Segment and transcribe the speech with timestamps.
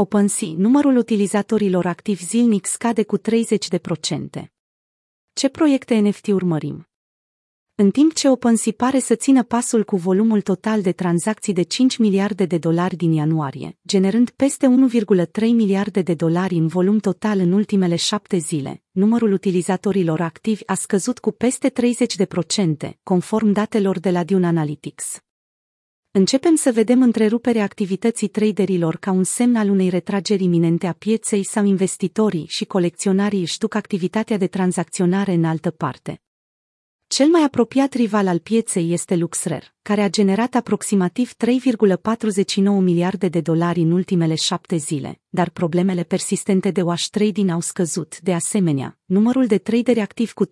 [0.00, 3.22] OpenSea, numărul utilizatorilor activi zilnic scade cu 30%.
[5.32, 6.88] Ce proiecte NFT urmărim?
[7.74, 11.96] În timp ce OpenSea pare să țină pasul cu volumul total de tranzacții de 5
[11.96, 17.52] miliarde de dolari din ianuarie, generând peste 1,3 miliarde de dolari în volum total în
[17.52, 21.72] ultimele șapte zile, numărul utilizatorilor activi a scăzut cu peste
[22.88, 25.22] 30%, conform datelor de la Dune Analytics.
[26.10, 31.44] Începem să vedem întreruperea activității traderilor ca un semn al unei retrageri iminente a pieței
[31.44, 36.22] sau investitorii și colecționarii își duc activitatea de tranzacționare în altă parte.
[37.06, 43.40] Cel mai apropiat rival al pieței este LuxRare, care a generat aproximativ 3,49 miliarde de
[43.40, 48.98] dolari în ultimele șapte zile, dar problemele persistente de wash trading au scăzut, de asemenea,
[49.04, 50.50] numărul de traderi activi cu 3%.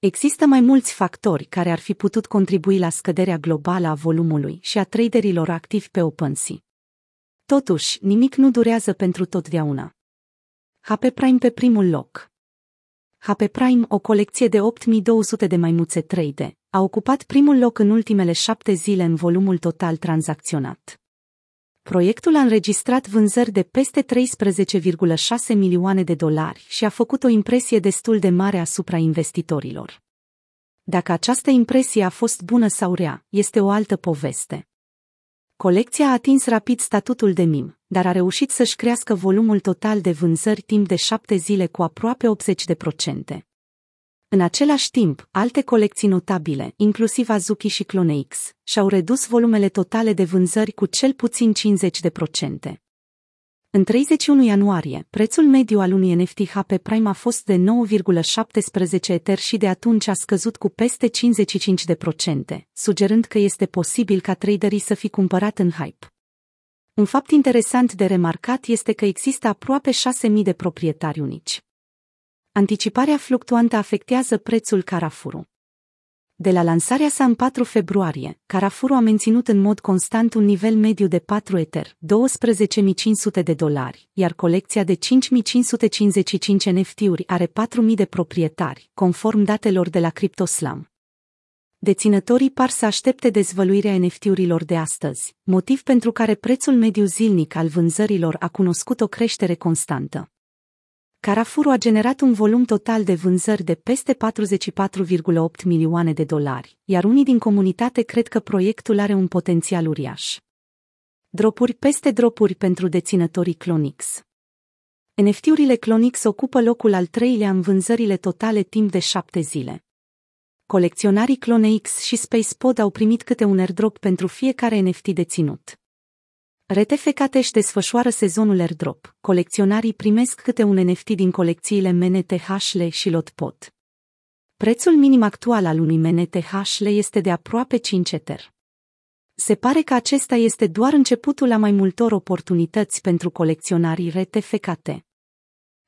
[0.00, 4.78] Există mai mulți factori care ar fi putut contribui la scăderea globală a volumului și
[4.78, 6.56] a traderilor activi pe OpenSea.
[7.44, 9.96] Totuși, nimic nu durează pentru totdeauna.
[10.80, 12.30] HP Prime pe primul loc.
[13.16, 18.32] HP Prime, o colecție de 8200 de maimuțe trade, a ocupat primul loc în ultimele
[18.32, 20.99] șapte zile în volumul total tranzacționat.
[21.82, 27.78] Proiectul a înregistrat vânzări de peste 13,6 milioane de dolari și a făcut o impresie
[27.78, 30.02] destul de mare asupra investitorilor.
[30.82, 34.68] Dacă această impresie a fost bună sau rea, este o altă poveste.
[35.56, 40.12] Colecția a atins rapid statutul de mim, dar a reușit să-și crească volumul total de
[40.12, 42.26] vânzări timp de șapte zile cu aproape
[43.36, 43.49] 80%.
[44.32, 50.24] În același timp, alte colecții notabile, inclusiv Azuki și CloneX, și-au redus volumele totale de
[50.24, 51.52] vânzări cu cel puțin
[52.70, 52.72] 50%.
[53.70, 59.38] În 31 ianuarie, prețul mediu al unui NFT HP Prime a fost de 9,17 Ether
[59.38, 61.10] și de atunci a scăzut cu peste
[62.56, 66.06] 55%, sugerând că este posibil ca traderii să fi cumpărat în hype.
[66.94, 71.60] Un fapt interesant de remarcat este că există aproape 6.000 de proprietari unici.
[72.52, 75.48] Anticiparea fluctuantă afectează prețul Carafuru.
[76.34, 80.76] De la lansarea sa în 4 februarie, Carafuru a menținut în mod constant un nivel
[80.76, 85.00] mediu de 4 Ether, 12.500 de dolari, iar colecția de 5.555
[86.72, 87.52] NFT-uri are 4.000
[87.94, 90.90] de proprietari, conform datelor de la CryptoSlam.
[91.78, 97.68] Deținătorii par să aștepte dezvăluirea NFT-urilor de astăzi, motiv pentru care prețul mediu zilnic al
[97.68, 100.30] vânzărilor a cunoscut o creștere constantă.
[101.20, 107.04] Carafuru a generat un volum total de vânzări de peste 44,8 milioane de dolari, iar
[107.04, 110.38] unii din comunitate cred că proiectul are un potențial uriaș.
[111.28, 114.22] Dropuri peste dropuri pentru deținătorii Clonix.
[115.14, 119.84] NFT-urile Clonix ocupă locul al treilea în vânzările totale timp de șapte zile.
[120.66, 125.79] Colecționarii CloneX și SpacePod au primit câte un airdrop pentru fiecare NFT deținut.
[126.72, 129.16] RTFKT își desfășoară sezonul airdrop.
[129.20, 133.74] Colecționarii primesc câte un NFT din colecțiile MNT Hashle și Lotpot.
[134.56, 138.52] Prețul minim actual al unui MNT Hashle este de aproape 5 Ether.
[139.34, 144.88] Se pare că acesta este doar începutul la mai multor oportunități pentru colecționarii RTFKT.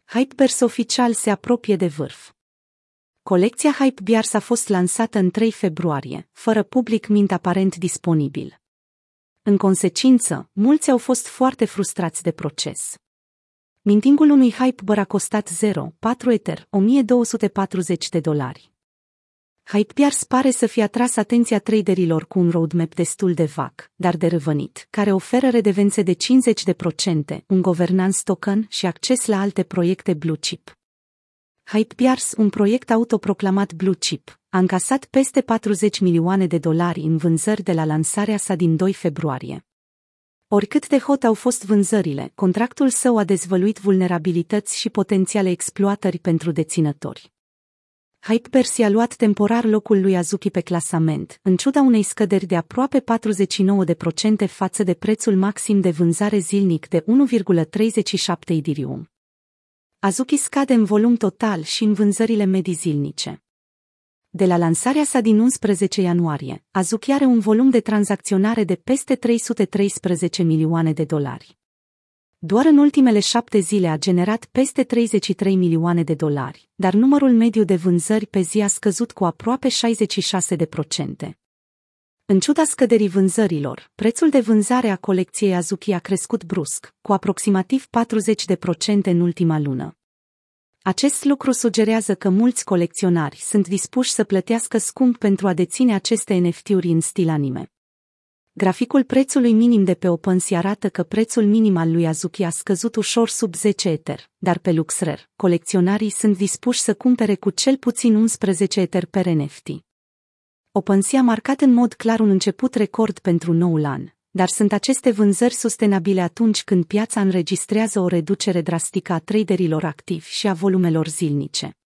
[0.05, 2.33] Hypebears oficial se apropie de vârf.
[3.23, 8.62] Colecția Hypebears a fost lansată în 3 februarie, fără public mint aparent disponibil.
[9.45, 12.97] În consecință, mulți au fost foarte frustrați de proces.
[13.81, 18.73] Mintingul unui hype a costat 0, 4 Ether, 1240 de dolari.
[19.65, 24.27] Hypebears pare să fie atras atenția traderilor cu un roadmap destul de vag, dar de
[24.27, 30.37] răvănit, care oferă redevențe de 50%, un governance token și acces la alte proiecte blue
[30.37, 30.73] chip.
[31.65, 37.63] Hypebears, un proiect autoproclamat blue chip, a încasat peste 40 milioane de dolari în vânzări
[37.63, 39.67] de la lansarea sa din 2 februarie.
[40.49, 46.51] Oricât de hot au fost vânzările, contractul său a dezvăluit vulnerabilități și potențiale exploatări pentru
[46.51, 47.33] deținători.
[48.21, 53.01] Hypebears i-a luat temporar locul lui Azuki pe clasament, în ciuda unei scăderi de aproape
[53.01, 53.05] 49%
[54.47, 59.11] față de prețul maxim de vânzare zilnic de 1,37 Ethereum.
[59.99, 63.43] Azuki scade în volum total și în vânzările medii zilnice.
[64.35, 69.15] De la lansarea sa din 11 ianuarie, Azuki are un volum de tranzacționare de peste
[69.15, 71.59] 313 milioane de dolari.
[72.39, 77.65] Doar în ultimele șapte zile a generat peste 33 milioane de dolari, dar numărul mediu
[77.65, 79.73] de vânzări pe zi a scăzut cu aproape 66%.
[82.25, 87.87] În ciuda scăderii vânzărilor, prețul de vânzare a colecției Azuki a crescut brusc, cu aproximativ
[87.87, 89.97] 40% în ultima lună.
[90.85, 96.35] Acest lucru sugerează că mulți colecționari sunt dispuși să plătească scump pentru a deține aceste
[96.35, 97.73] NFT-uri în stil anime.
[98.53, 102.97] Graficul prețului minim de pe OpenSea arată că prețul minim al lui Azuki a scăzut
[102.97, 108.15] ușor sub 10 Ether, dar pe LuxRare, colecționarii sunt dispuși să cumpere cu cel puțin
[108.15, 109.69] 11 Ether per NFT.
[110.73, 115.11] OpenSea a marcat în mod clar un început record pentru noul an, dar sunt aceste
[115.11, 121.09] vânzări sustenabile atunci când piața înregistrează o reducere drastică a traderilor activi și a volumelor
[121.09, 121.77] zilnice.